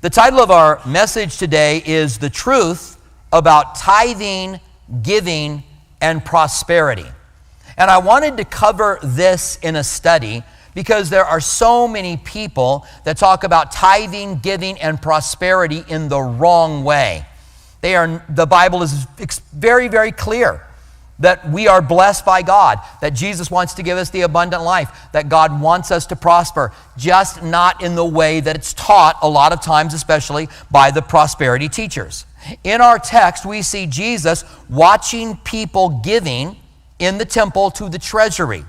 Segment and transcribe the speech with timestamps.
[0.00, 3.00] The title of our message today is The Truth
[3.32, 4.60] About Tithing,
[5.02, 5.64] Giving,
[6.00, 7.06] and Prosperity.
[7.76, 12.86] And I wanted to cover this in a study because there are so many people
[13.02, 17.26] that talk about tithing, giving, and prosperity in the wrong way.
[17.80, 19.04] They are, the Bible is
[19.52, 20.64] very, very clear
[21.18, 25.08] that we are blessed by God, that Jesus wants to give us the abundant life,
[25.12, 29.28] that God wants us to prosper, just not in the way that it's taught a
[29.28, 32.24] lot of times, especially by the prosperity teachers.
[32.62, 36.56] In our text, we see Jesus watching people giving
[36.98, 38.64] in the temple to the treasury.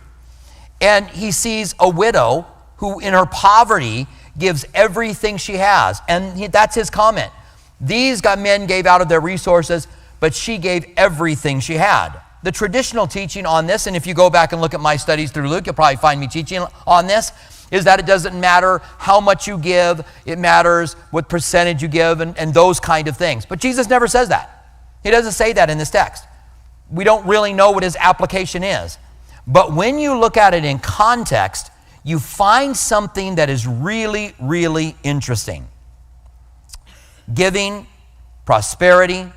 [0.82, 4.08] And he sees a widow who, in her poverty,
[4.38, 6.02] gives everything she has.
[6.08, 7.32] And that's his comment.
[7.80, 9.88] These men gave out of their resources,
[10.20, 12.20] but she gave everything she had.
[12.42, 15.32] The traditional teaching on this, and if you go back and look at my studies
[15.32, 17.34] through Luke, you'll probably find me teaching on this,
[17.70, 22.22] is that it doesn't matter how much you give, it matters what percentage you give,
[22.22, 23.46] and, and those kind of things.
[23.46, 24.78] But Jesus never says that.
[25.04, 26.24] He doesn't say that in this text.
[26.90, 28.98] We don't really know what his application is.
[29.46, 31.72] But when you look at it in context,
[32.04, 35.68] you find something that is really, really interesting.
[37.34, 37.86] Giving,
[38.46, 39.32] prosperity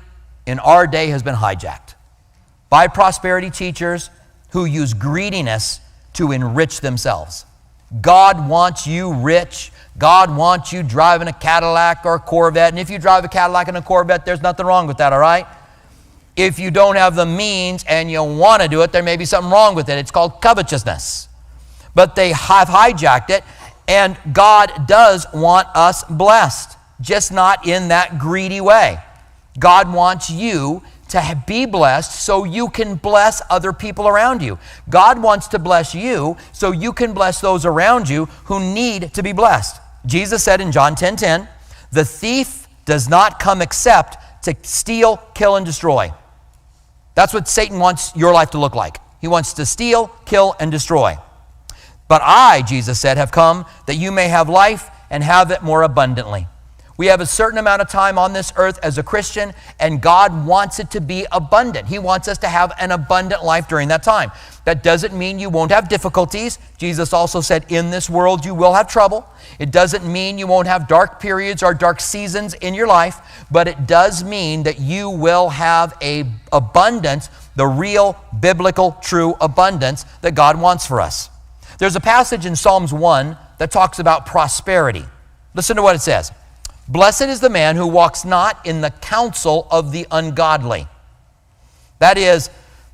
[0.45, 1.95] in our day has been hijacked
[2.73, 4.09] by prosperity teachers
[4.49, 5.79] who use greediness
[6.11, 7.45] to enrich themselves.
[8.01, 9.71] God wants you rich.
[9.99, 12.71] God wants you driving a Cadillac or a Corvette.
[12.71, 15.19] And if you drive a Cadillac and a Corvette, there's nothing wrong with that, all
[15.19, 15.45] right?
[16.35, 19.25] If you don't have the means and you want to do it, there may be
[19.25, 19.99] something wrong with it.
[19.99, 21.29] It's called covetousness.
[21.93, 23.43] But they have hijacked it,
[23.87, 28.97] and God does want us blessed, just not in that greedy way.
[29.59, 30.81] God wants you
[31.13, 34.57] to be blessed so you can bless other people around you.
[34.89, 39.23] God wants to bless you so you can bless those around you who need to
[39.23, 39.79] be blessed.
[40.05, 41.49] Jesus said in John 10:10, 10, 10,
[41.91, 46.11] "The thief does not come except to steal, kill and destroy."
[47.15, 48.99] That's what Satan wants your life to look like.
[49.21, 51.17] He wants to steal, kill and destroy.
[52.07, 55.83] But I, Jesus said, have come that you may have life and have it more
[55.83, 56.47] abundantly.
[56.95, 60.45] We have a certain amount of time on this earth as a Christian, and God
[60.45, 61.87] wants it to be abundant.
[61.87, 64.31] He wants us to have an abundant life during that time.
[64.65, 66.59] That doesn't mean you won't have difficulties.
[66.77, 69.27] Jesus also said, In this world you will have trouble.
[69.57, 73.67] It doesn't mean you won't have dark periods or dark seasons in your life, but
[73.67, 80.35] it does mean that you will have a abundance, the real biblical true abundance that
[80.35, 81.29] God wants for us.
[81.79, 85.05] There's a passage in Psalms 1 that talks about prosperity.
[85.55, 86.31] Listen to what it says.
[86.87, 90.87] Blessed is the man who walks not in the counsel of the ungodly.
[91.99, 92.49] That is,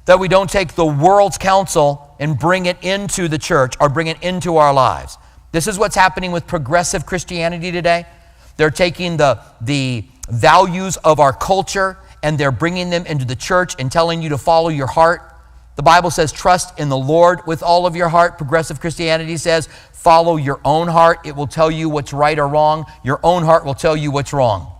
[0.05, 4.07] that we don't take the world's counsel and bring it into the church or bring
[4.07, 5.17] it into our lives.
[5.51, 8.05] This is what's happening with progressive Christianity today.
[8.57, 13.75] They're taking the, the values of our culture and they're bringing them into the church
[13.79, 15.21] and telling you to follow your heart.
[15.75, 18.37] The Bible says, trust in the Lord with all of your heart.
[18.37, 21.19] Progressive Christianity says, follow your own heart.
[21.25, 22.85] It will tell you what's right or wrong.
[23.03, 24.71] Your own heart will tell you what's wrong.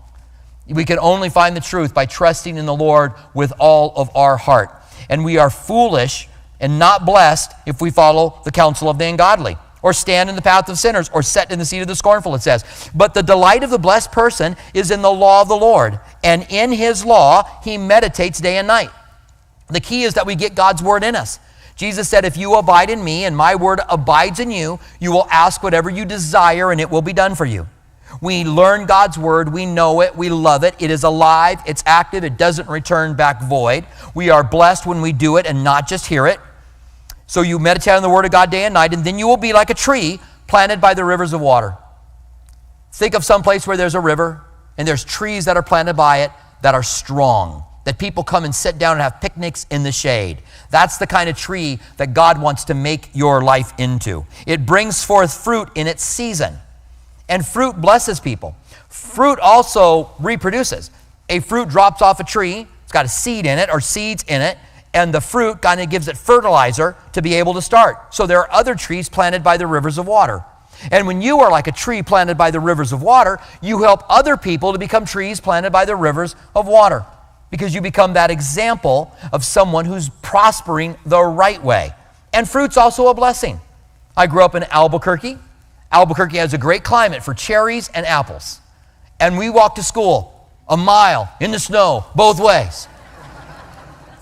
[0.65, 4.37] We can only find the truth by trusting in the Lord with all of our
[4.37, 4.71] heart.
[5.09, 6.29] And we are foolish
[6.61, 10.41] and not blessed if we follow the counsel of the ungodly or stand in the
[10.41, 12.89] path of sinners or set in the seat of the scornful, it says.
[12.95, 16.45] But the delight of the blessed person is in the law of the Lord, and
[16.49, 18.89] in his law he meditates day and night.
[19.67, 21.39] The key is that we get God's word in us.
[21.79, 25.25] Jesus said, If you abide in me and my word abides in you, you will
[25.31, 27.67] ask whatever you desire and it will be done for you.
[28.21, 30.75] We learn God's word, we know it, we love it.
[30.79, 33.85] It is alive, it's active, it doesn't return back void.
[34.13, 36.41] We are blessed when we do it and not just hear it.
[37.27, 39.37] So you meditate on the word of God day and night, and then you will
[39.37, 41.77] be like a tree planted by the rivers of water.
[42.91, 44.43] Think of some place where there's a river
[44.77, 48.53] and there's trees that are planted by it that are strong that people come and
[48.53, 50.43] sit down and have picnics in the shade.
[50.69, 54.27] That's the kind of tree that God wants to make your life into.
[54.45, 56.53] It brings forth fruit in its season,
[57.27, 58.55] and fruit blesses people.
[58.89, 60.91] Fruit also reproduces.
[61.29, 64.43] A fruit drops off a tree, it's got a seed in it or seeds in
[64.43, 64.59] it,
[64.93, 68.13] and the fruit kind of gives it fertilizer to be able to start.
[68.13, 70.45] So there are other trees planted by the rivers of water.
[70.91, 74.03] And when you are like a tree planted by the rivers of water, you help
[74.07, 77.03] other people to become trees planted by the rivers of water
[77.49, 81.93] because you become that example of someone who's prospering the right way.
[82.33, 83.59] And fruit's also a blessing.
[84.15, 85.37] I grew up in Albuquerque.
[85.91, 88.59] Albuquerque has a great climate for cherries and apples.
[89.19, 92.87] And we walked to school a mile in the snow both ways.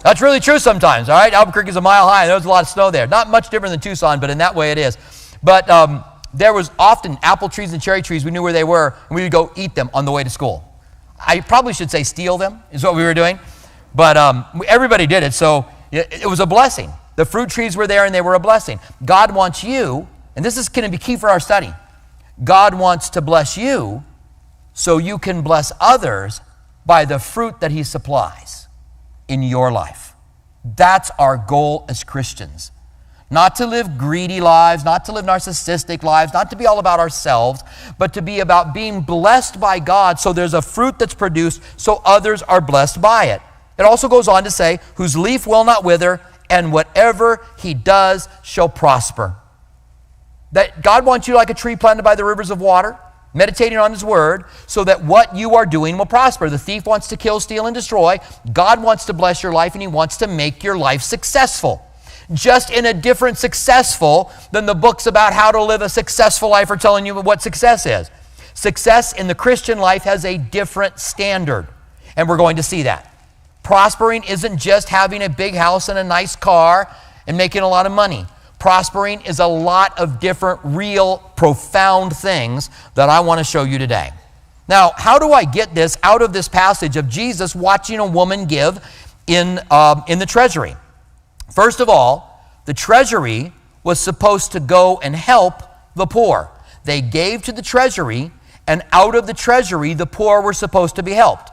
[0.03, 1.33] That's really true sometimes, all right?
[1.33, 2.23] Albuquerque is a mile high.
[2.23, 3.07] and There's a lot of snow there.
[3.07, 4.97] Not much different than Tucson, but in that way it is.
[5.43, 6.03] But um,
[6.33, 8.23] there was often apple trees and cherry trees.
[8.23, 10.29] We knew where they were, and we would go eat them on the way to
[10.29, 10.63] school.
[11.19, 13.39] I probably should say steal them, is what we were doing.
[13.95, 16.91] But um, everybody did it, so it, it was a blessing.
[17.15, 18.79] The fruit trees were there, and they were a blessing.
[19.03, 21.73] God wants you, and this is going to be key for our study.
[22.43, 24.03] God wants to bless you
[24.73, 26.41] so you can bless others
[26.85, 28.67] by the fruit that He supplies
[29.27, 30.13] in your life.
[30.63, 32.71] That's our goal as Christians.
[33.29, 36.99] Not to live greedy lives, not to live narcissistic lives, not to be all about
[36.99, 37.61] ourselves,
[37.97, 42.01] but to be about being blessed by God so there's a fruit that's produced so
[42.05, 43.41] others are blessed by it.
[43.77, 48.29] It also goes on to say, whose leaf will not wither, and whatever he does
[48.43, 49.35] shall prosper.
[50.53, 52.97] That God wants you like a tree planted by the rivers of water,
[53.33, 56.49] meditating on his word, so that what you are doing will prosper.
[56.49, 58.19] The thief wants to kill, steal, and destroy.
[58.53, 61.86] God wants to bless your life, and he wants to make your life successful
[62.33, 66.69] just in a different successful than the books about how to live a successful life
[66.69, 68.11] are telling you what success is.
[68.53, 71.67] Success in the Christian life has a different standard,
[72.15, 73.13] and we're going to see that.
[73.63, 76.93] Prospering isn't just having a big house and a nice car
[77.27, 78.25] and making a lot of money.
[78.59, 83.77] Prospering is a lot of different, real, profound things that I want to show you
[83.77, 84.09] today.
[84.67, 88.45] Now, how do I get this out of this passage of Jesus watching a woman
[88.45, 88.83] give
[89.27, 90.75] in, um, in the treasury?
[91.57, 93.51] First of all, the treasury
[93.81, 95.63] was supposed to go and help
[95.95, 96.51] the poor.
[96.83, 98.31] They gave to the treasury,
[98.67, 101.49] and out of the treasury, the poor were supposed to be helped.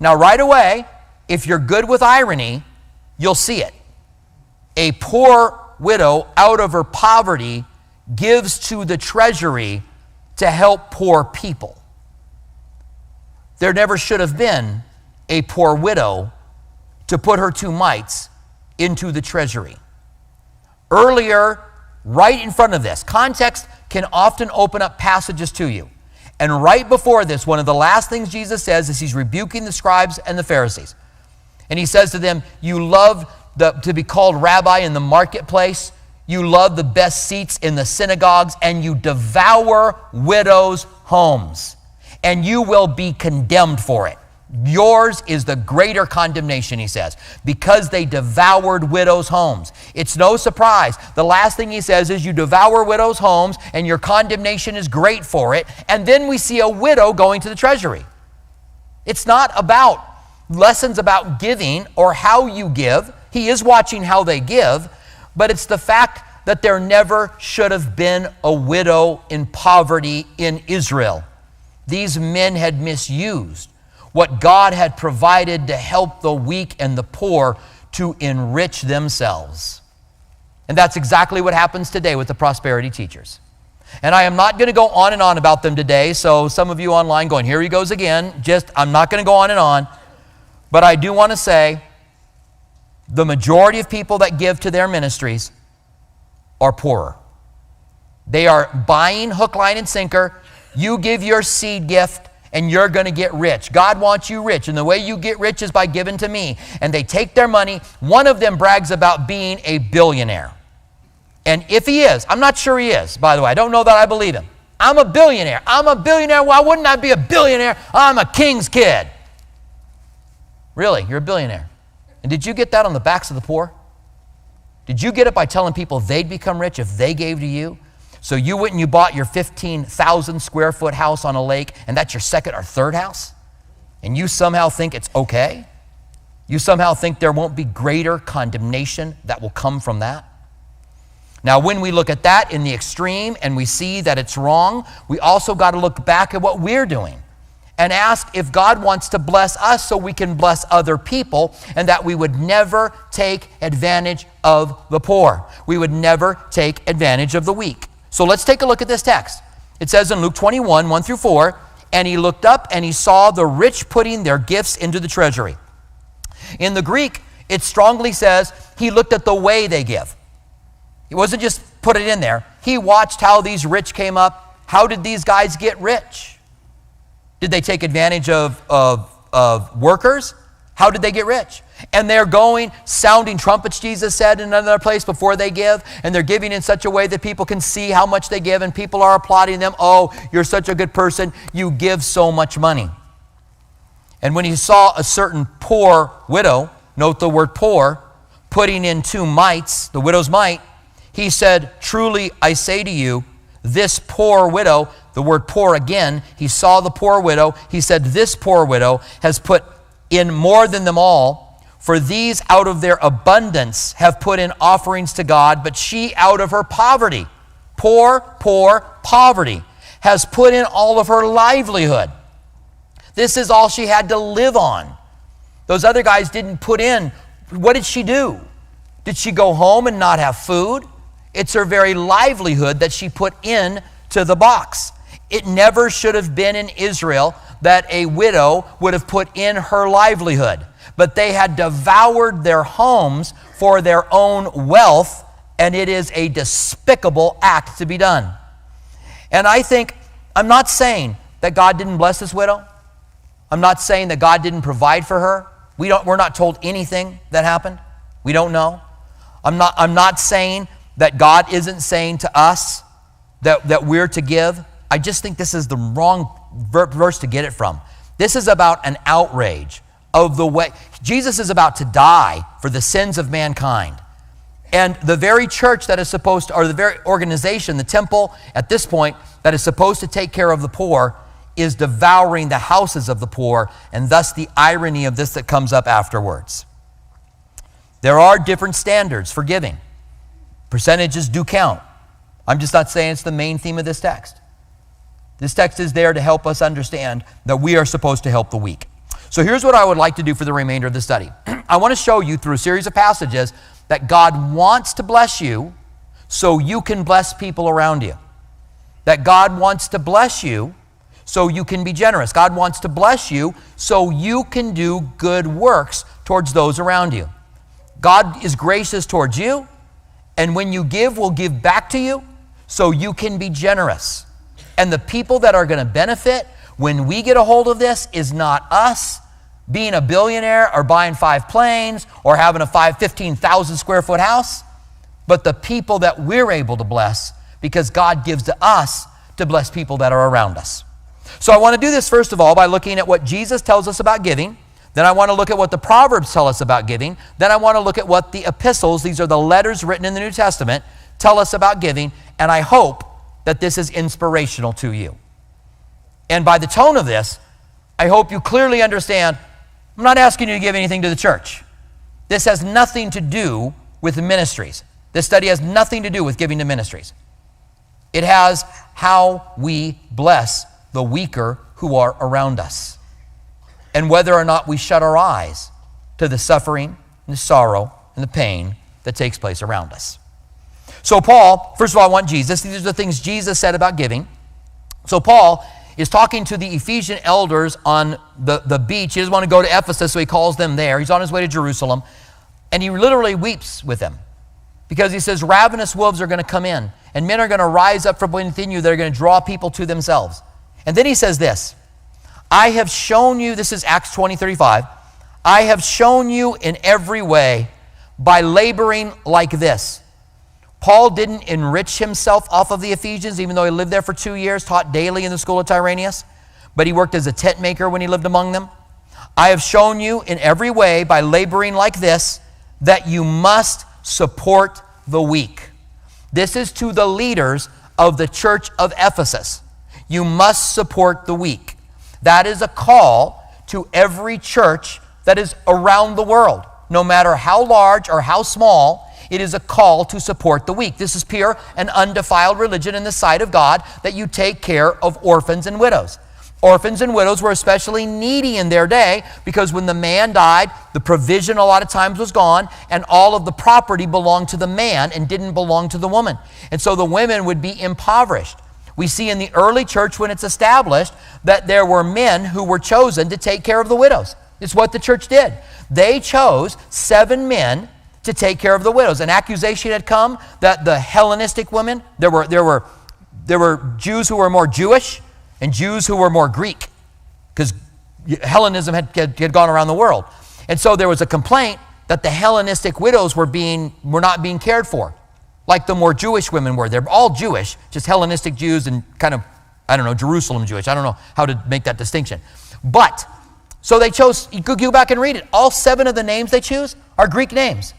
[0.00, 0.84] Now, right away,
[1.28, 2.64] if you're good with irony,
[3.18, 3.72] you'll see it.
[4.76, 7.64] A poor widow, out of her poverty,
[8.16, 9.84] gives to the treasury
[10.38, 11.80] to help poor people.
[13.60, 14.82] There never should have been
[15.28, 16.32] a poor widow
[17.06, 18.28] to put her two mites
[18.78, 19.76] into the treasury.
[20.90, 21.60] Earlier,
[22.04, 25.90] right in front of this, context can often open up passages to you.
[26.38, 29.72] And right before this, one of the last things Jesus says is he's rebuking the
[29.72, 30.94] scribes and the Pharisees.
[31.70, 35.92] And he says to them, You love the, to be called rabbi in the marketplace,
[36.26, 41.76] you love the best seats in the synagogues, and you devour widows' homes,
[42.22, 44.18] and you will be condemned for it.
[44.64, 49.72] Yours is the greater condemnation, he says, because they devoured widows' homes.
[49.94, 50.96] It's no surprise.
[51.14, 55.26] The last thing he says is, You devour widows' homes, and your condemnation is great
[55.26, 55.66] for it.
[55.88, 58.04] And then we see a widow going to the treasury.
[59.04, 60.04] It's not about
[60.48, 63.12] lessons about giving or how you give.
[63.32, 64.88] He is watching how they give,
[65.34, 70.62] but it's the fact that there never should have been a widow in poverty in
[70.68, 71.24] Israel.
[71.88, 73.68] These men had misused
[74.16, 77.58] what God had provided to help the weak and the poor
[77.92, 79.82] to enrich themselves.
[80.68, 83.40] And that's exactly what happens today with the prosperity teachers.
[84.02, 86.14] And I am not going to go on and on about them today.
[86.14, 88.32] So, some of you online going, here he goes again.
[88.40, 89.86] Just, I'm not going to go on and on.
[90.70, 91.82] But I do want to say
[93.10, 95.52] the majority of people that give to their ministries
[96.58, 97.16] are poorer.
[98.26, 100.40] They are buying hook, line, and sinker.
[100.74, 103.72] You give your seed gift, and you're going to get rich.
[103.72, 106.56] God wants you rich, and the way you get rich is by giving to me.
[106.80, 107.80] And they take their money.
[108.00, 110.52] One of them brags about being a billionaire.
[111.44, 113.84] And if he is, I'm not sure he is, by the way, I don't know
[113.84, 114.46] that I believe him.
[114.78, 115.62] I'm a billionaire.
[115.66, 116.42] I'm a billionaire.
[116.42, 117.76] Why wouldn't I be a billionaire?
[117.94, 119.06] I'm a king's kid.
[120.74, 121.70] Really, you're a billionaire.
[122.22, 123.72] And did you get that on the backs of the poor?
[124.84, 127.78] Did you get it by telling people they'd become rich if they gave to you?
[128.26, 131.96] So you went and you bought your 15,000 square foot house on a lake, and
[131.96, 133.32] that's your second or third house?
[134.02, 135.64] And you somehow think it's okay?
[136.48, 140.24] You somehow think there won't be greater condemnation that will come from that?
[141.44, 144.84] Now, when we look at that in the extreme and we see that it's wrong,
[145.06, 147.22] we also got to look back at what we're doing
[147.78, 151.88] and ask if God wants to bless us so we can bless other people and
[151.88, 155.46] that we would never take advantage of the poor.
[155.68, 157.86] We would never take advantage of the weak.
[158.16, 159.42] So let's take a look at this text.
[159.78, 161.60] It says in Luke 21, 1 through 4,
[161.92, 165.58] and he looked up and he saw the rich putting their gifts into the treasury.
[166.58, 167.20] In the Greek,
[167.50, 170.16] it strongly says he looked at the way they give.
[171.10, 172.46] He wasn't just put it in there.
[172.64, 174.60] He watched how these rich came up.
[174.64, 176.38] How did these guys get rich?
[177.40, 180.32] Did they take advantage of, of, of workers?
[180.76, 181.62] How did they get rich?
[181.92, 185.82] And they're going, sounding trumpets, Jesus said in another place before they give.
[186.02, 188.60] And they're giving in such a way that people can see how much they give,
[188.60, 189.74] and people are applauding them.
[189.78, 191.32] Oh, you're such a good person.
[191.54, 192.90] You give so much money.
[194.20, 198.02] And when he saw a certain poor widow, note the word poor,
[198.50, 200.60] putting in two mites, the widow's mite,
[201.10, 203.24] he said, Truly I say to you,
[203.62, 207.54] this poor widow, the word poor again, he saw the poor widow.
[207.70, 209.64] He said, This poor widow has put
[210.10, 215.12] in more than them all, for these out of their abundance have put in offerings
[215.14, 217.26] to God, but she out of her poverty,
[217.76, 219.62] poor, poor, poverty,
[220.00, 222.10] has put in all of her livelihood.
[223.14, 224.96] This is all she had to live on.
[225.66, 227.12] Those other guys didn't put in.
[227.50, 228.40] What did she do?
[229.04, 230.84] Did she go home and not have food?
[231.32, 234.92] It's her very livelihood that she put in to the box.
[235.28, 239.88] It never should have been in Israel that a widow would have put in her
[239.88, 240.64] livelihood,
[240.96, 245.24] but they had devoured their homes for their own wealth,
[245.58, 248.32] and it is a despicable act to be done.
[249.32, 249.94] And I think,
[250.34, 252.64] I'm not saying that God didn't bless this widow.
[253.50, 255.46] I'm not saying that God didn't provide for her.
[255.78, 257.78] We don't, we're not told anything that happened.
[258.22, 258.80] We don't know.
[259.44, 262.82] I'm not, I'm not saying that God isn't saying to us
[263.42, 264.64] that, that we're to give.
[264.90, 267.80] I just think this is the wrong verse to get it from.
[268.18, 269.82] This is about an outrage
[270.14, 270.70] of the way
[271.02, 273.96] Jesus is about to die for the sins of mankind.
[274.72, 278.68] And the very church that is supposed to, or the very organization, the temple at
[278.68, 281.14] this point, that is supposed to take care of the poor,
[281.56, 285.72] is devouring the houses of the poor, and thus the irony of this that comes
[285.72, 286.66] up afterwards.
[288.02, 289.78] There are different standards for giving.
[290.68, 291.80] Percentages do count.
[292.46, 294.36] I'm just not saying it's the main theme of this text.
[295.38, 298.56] This text is there to help us understand that we are supposed to help the
[298.56, 298.86] weak.
[299.30, 301.30] So here's what I would like to do for the remainder of the study.
[301.68, 303.52] I want to show you through a series of passages
[303.88, 305.74] that God wants to bless you
[306.28, 308.14] so you can bless people around you.
[309.04, 310.74] That God wants to bless you
[311.24, 312.32] so you can be generous.
[312.32, 317.28] God wants to bless you so you can do good works towards those around you.
[318.00, 319.66] God is gracious towards you,
[320.36, 322.22] and when you give, will give back to you
[322.66, 324.25] so you can be generous.
[324.78, 328.08] And the people that are going to benefit when we get a hold of this
[328.12, 329.20] is not us
[329.70, 334.62] being a billionaire or buying five planes or having a five, 15,000 square foot house,
[335.26, 339.06] but the people that we're able to bless because God gives to us
[339.38, 340.84] to bless people that are around us.
[341.40, 343.88] So I want to do this first of all by looking at what Jesus tells
[343.88, 344.56] us about giving.
[344.94, 347.16] Then I want to look at what the Proverbs tell us about giving.
[347.38, 350.14] Then I want to look at what the epistles, these are the letters written in
[350.14, 350.84] the New Testament,
[351.18, 352.12] tell us about giving.
[352.38, 353.04] And I hope
[353.46, 355.16] that this is inspirational to you.
[356.28, 357.38] And by the tone of this,
[357.96, 359.38] I hope you clearly understand
[359.96, 361.62] I'm not asking you to give anything to the church.
[362.28, 363.72] This has nothing to do
[364.02, 364.82] with ministries.
[365.12, 367.14] This study has nothing to do with giving to ministries.
[368.12, 372.98] It has how we bless the weaker who are around us
[373.94, 375.70] and whether or not we shut our eyes
[376.18, 378.74] to the suffering and the sorrow and the pain
[379.04, 380.18] that takes place around us.
[381.06, 382.62] So, Paul, first of all, I want Jesus.
[382.62, 384.26] These are the things Jesus said about giving.
[385.06, 385.64] So, Paul
[385.96, 389.14] is talking to the Ephesian elders on the, the beach.
[389.14, 390.98] He doesn't want to go to Ephesus, so he calls them there.
[390.98, 392.02] He's on his way to Jerusalem,
[392.72, 394.18] and he literally weeps with them
[394.88, 397.68] because he says, Ravenous wolves are going to come in, and men are going to
[397.68, 400.42] rise up from within you that are going to draw people to themselves.
[400.86, 401.76] And then he says this
[402.50, 404.86] I have shown you, this is Acts 20 35,
[405.44, 407.68] I have shown you in every way
[408.18, 410.00] by laboring like this.
[410.86, 414.34] Paul didn't enrich himself off of the Ephesians, even though he lived there for two
[414.34, 416.22] years, taught daily in the school of Tyrannus,
[416.76, 418.68] but he worked as a tent maker when he lived among them.
[419.36, 422.38] I have shown you in every way by laboring like this
[422.82, 425.70] that you must support the weak.
[426.32, 429.62] This is to the leaders of the church of Ephesus.
[430.06, 431.74] You must support the weak.
[432.22, 436.62] That is a call to every church that is around the world.
[436.88, 440.96] No matter how large or how small, it is a call to support the weak.
[440.96, 445.02] This is pure and undefiled religion in the sight of God that you take care
[445.04, 446.18] of orphans and widows.
[446.62, 451.00] Orphans and widows were especially needy in their day because when the man died, the
[451.00, 454.66] provision a lot of times was gone, and all of the property belonged to the
[454.66, 456.38] man and didn't belong to the woman.
[456.70, 458.58] And so the women would be impoverished.
[458.96, 461.12] We see in the early church when it's established
[461.44, 464.34] that there were men who were chosen to take care of the widows.
[464.58, 465.52] It's what the church did.
[465.90, 467.90] They chose seven men
[468.26, 469.20] to take care of the widows.
[469.20, 472.84] An accusation had come that the Hellenistic women, there were, there were,
[473.46, 475.20] there were Jews who were more Jewish
[475.60, 476.86] and Jews who were more Greek,
[477.54, 477.72] because
[478.42, 480.24] Hellenism had, had, had gone around the world.
[480.68, 484.58] And so there was a complaint that the Hellenistic widows were, being, were not being
[484.58, 485.14] cared for
[485.66, 486.88] like the more Jewish women were.
[486.88, 489.42] They're all Jewish, just Hellenistic Jews and kind of,
[489.88, 490.88] I don't know, Jerusalem Jewish.
[490.88, 492.40] I don't know how to make that distinction.
[492.84, 493.26] But,
[493.82, 495.46] so they chose, you could go back and read it.
[495.52, 497.94] All seven of the names they choose are Greek names.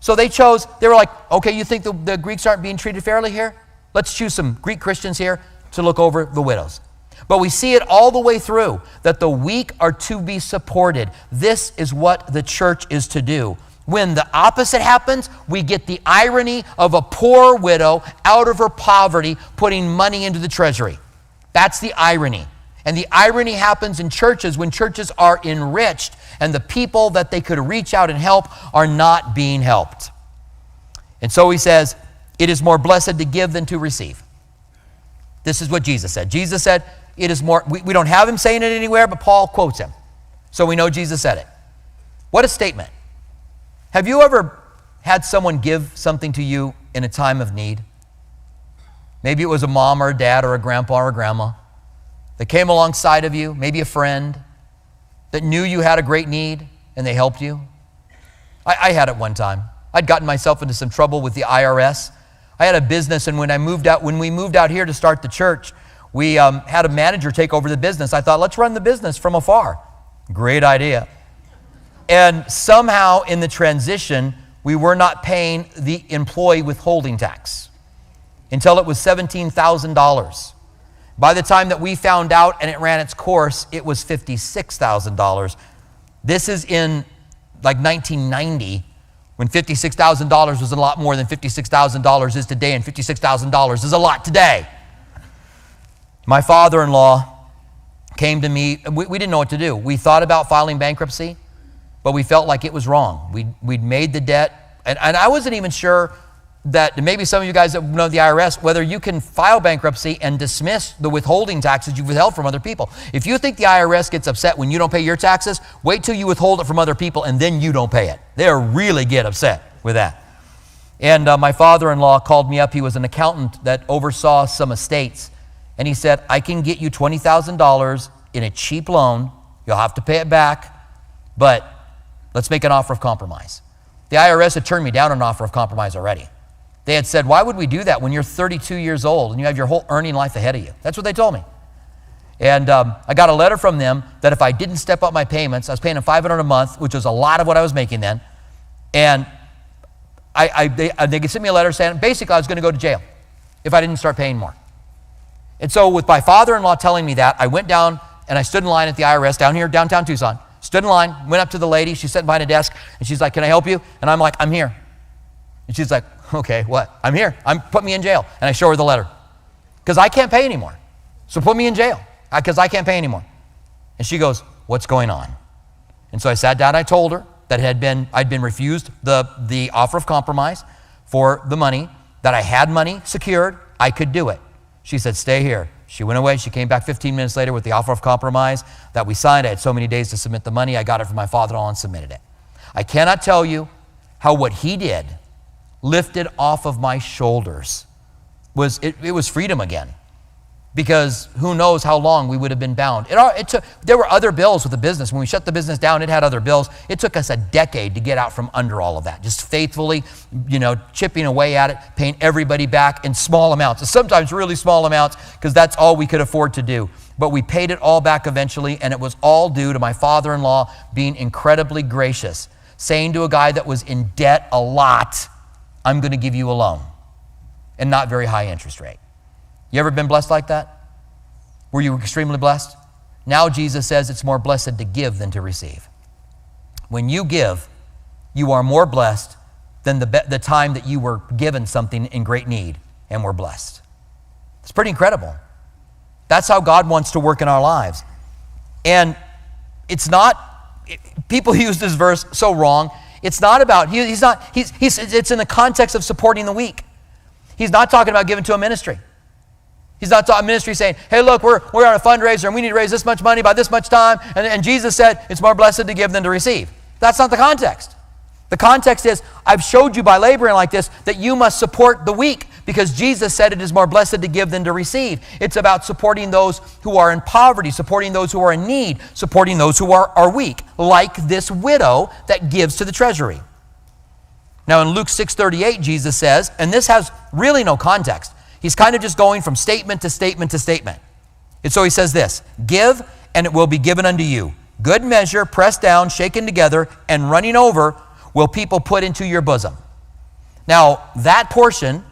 [0.00, 3.02] So they chose, they were like, okay, you think the, the Greeks aren't being treated
[3.02, 3.54] fairly here?
[3.96, 5.40] let's choose some Greek Christians here
[5.72, 6.82] to look over the widows.
[7.28, 11.10] But we see it all the way through that the weak are to be supported.
[11.32, 13.56] This is what the church is to do.
[13.86, 18.68] When the opposite happens, we get the irony of a poor widow out of her
[18.68, 20.98] poverty putting money into the treasury.
[21.54, 22.46] That's the irony.
[22.84, 27.40] And the irony happens in churches when churches are enriched and the people that they
[27.40, 30.10] could reach out and help are not being helped.
[31.20, 31.96] And so he says,
[32.38, 34.22] It is more blessed to give than to receive.
[35.44, 36.30] This is what Jesus said.
[36.30, 36.82] Jesus said,
[37.16, 39.90] It is more, we, we don't have him saying it anywhere, but Paul quotes him.
[40.50, 41.46] So we know Jesus said it.
[42.30, 42.90] What a statement.
[43.90, 44.58] Have you ever
[45.02, 47.80] had someone give something to you in a time of need?
[49.22, 51.52] Maybe it was a mom or a dad or a grandpa or a grandma
[52.38, 54.38] that came alongside of you, maybe a friend
[55.36, 56.66] that knew you had a great need
[56.96, 57.60] and they helped you.
[58.64, 59.64] I, I had it one time.
[59.92, 62.10] I'd gotten myself into some trouble with the IRS.
[62.58, 64.94] I had a business, and when I moved out, when we moved out here to
[64.94, 65.74] start the church,
[66.14, 68.14] we um, had a manager take over the business.
[68.14, 69.78] I thought, let's run the business from afar.
[70.32, 71.06] Great idea.
[72.08, 77.68] And somehow in the transition, we were not paying the employee withholding tax
[78.50, 80.52] until it was $17,000.
[81.18, 85.56] By the time that we found out and it ran its course, it was $56,000.
[86.22, 87.04] This is in
[87.62, 88.84] like 1990
[89.36, 94.24] when $56,000 was a lot more than $56,000 is today, and $56,000 is a lot
[94.24, 94.66] today.
[96.26, 97.48] My father in law
[98.16, 98.82] came to me.
[98.90, 99.76] We, we, didn't know what to do.
[99.76, 101.36] We thought about filing bankruptcy,
[102.02, 103.30] but we felt like it was wrong.
[103.32, 106.14] We'd, we'd made the debt, and, and I wasn't even sure
[106.66, 110.18] that maybe some of you guys that know the IRS, whether you can file bankruptcy
[110.20, 112.90] and dismiss the withholding taxes you've withheld from other people.
[113.12, 116.16] If you think the IRS gets upset when you don't pay your taxes, wait till
[116.16, 118.18] you withhold it from other people and then you don't pay it.
[118.34, 120.24] They really get upset with that.
[120.98, 122.72] And uh, my father in law called me up.
[122.72, 125.30] He was an accountant that oversaw some estates.
[125.78, 129.30] And he said, I can get you $20,000 in a cheap loan.
[129.66, 130.74] You'll have to pay it back,
[131.36, 131.70] but
[132.34, 133.62] let's make an offer of compromise.
[134.08, 136.28] The IRS had turned me down an offer of compromise already.
[136.86, 139.46] They had said, Why would we do that when you're 32 years old and you
[139.46, 140.72] have your whole earning life ahead of you?
[140.82, 141.44] That's what they told me.
[142.38, 145.24] And um, I got a letter from them that if I didn't step up my
[145.24, 147.62] payments, I was paying them 500 a month, which was a lot of what I
[147.62, 148.20] was making then.
[148.94, 149.26] And
[150.34, 152.62] I, I, they, uh, they sent me a letter saying basically I was going to
[152.62, 153.02] go to jail
[153.64, 154.54] if I didn't start paying more.
[155.58, 158.42] And so, with my father in law telling me that, I went down and I
[158.42, 160.38] stood in line at the IRS down here, downtown Tucson.
[160.60, 161.94] Stood in line, went up to the lady.
[161.94, 163.80] She's sitting behind a desk, and she's like, Can I help you?
[164.02, 164.76] And I'm like, I'm here.
[165.66, 166.98] And she's like, Okay, what?
[167.02, 167.36] I'm here.
[167.44, 168.26] I'm put me in jail.
[168.40, 169.06] And I show her the letter.
[169.78, 170.76] Because I can't pay anymore.
[171.26, 172.00] So put me in jail.
[172.34, 173.24] Because I, I can't pay anymore.
[173.98, 175.28] And she goes, What's going on?
[176.12, 179.28] And so I sat down, I told her that had been I'd been refused the,
[179.46, 180.64] the offer of compromise
[181.04, 181.88] for the money,
[182.22, 184.40] that I had money secured, I could do it.
[184.82, 185.70] She said, Stay here.
[185.86, 186.36] She went away.
[186.36, 189.46] She came back 15 minutes later with the offer of compromise that we signed.
[189.46, 190.76] I had so many days to submit the money.
[190.76, 192.20] I got it from my father in law and submitted it.
[192.74, 193.68] I cannot tell you
[194.18, 195.06] how what he did
[195.82, 197.86] lifted off of my shoulders
[198.54, 199.94] was it, it was freedom again
[200.76, 203.06] because who knows how long we would have been bound.
[203.08, 205.10] It, it took, there were other bills with the business.
[205.10, 206.68] When we shut the business down, it had other bills.
[206.90, 210.04] It took us a decade to get out from under all of that, just faithfully,
[210.46, 214.84] you know, chipping away at it, paying everybody back in small amounts, sometimes really small
[214.84, 216.90] amounts, because that's all we could afford to do.
[217.18, 220.34] But we paid it all back eventually, and it was all due to my father
[220.34, 225.26] in law being incredibly gracious, saying to a guy that was in debt a lot,
[225.86, 226.80] I'm going to give you a loan
[227.78, 228.98] and not very high interest rate.
[229.70, 230.80] You ever been blessed like that?
[231.70, 232.76] Were you extremely blessed?
[233.24, 235.88] Now Jesus says it's more blessed to give than to receive.
[236.88, 237.68] When you give,
[238.34, 239.36] you are more blessed
[239.84, 243.80] than the, the time that you were given something in great need and were blessed.
[244.62, 245.36] It's pretty incredible.
[246.26, 248.02] That's how God wants to work in our lives.
[248.84, 249.16] And
[249.88, 250.36] it's not,
[251.28, 252.90] people use this verse so wrong.
[253.26, 256.52] It's not about, he, he's not, he's, he's, it's in the context of supporting the
[256.52, 256.84] weak.
[257.58, 259.00] He's not talking about giving to a ministry.
[259.98, 262.68] He's not talking ministry saying, hey, look, we're, we're on a fundraiser and we need
[262.68, 264.18] to raise this much money by this much time.
[264.36, 266.70] And, and Jesus said, it's more blessed to give than to receive.
[267.00, 267.96] That's not the context.
[268.50, 272.12] The context is, I've showed you by laboring like this that you must support the
[272.12, 275.20] weak because Jesus said it is more blessed to give than to receive.
[275.40, 279.56] It's about supporting those who are in poverty, supporting those who are in need, supporting
[279.56, 283.40] those who are, are weak, like this widow that gives to the treasury.
[284.68, 288.32] Now in Luke 6:38 Jesus says, and this has really no context.
[288.60, 290.98] He's kind of just going from statement to statement to statement.
[291.62, 293.00] And so he says this, "Give
[293.34, 294.54] and it will be given unto you.
[294.82, 297.94] Good measure, pressed down, shaken together, and running over
[298.34, 299.76] will people put into your bosom."
[300.66, 302.04] Now, that portion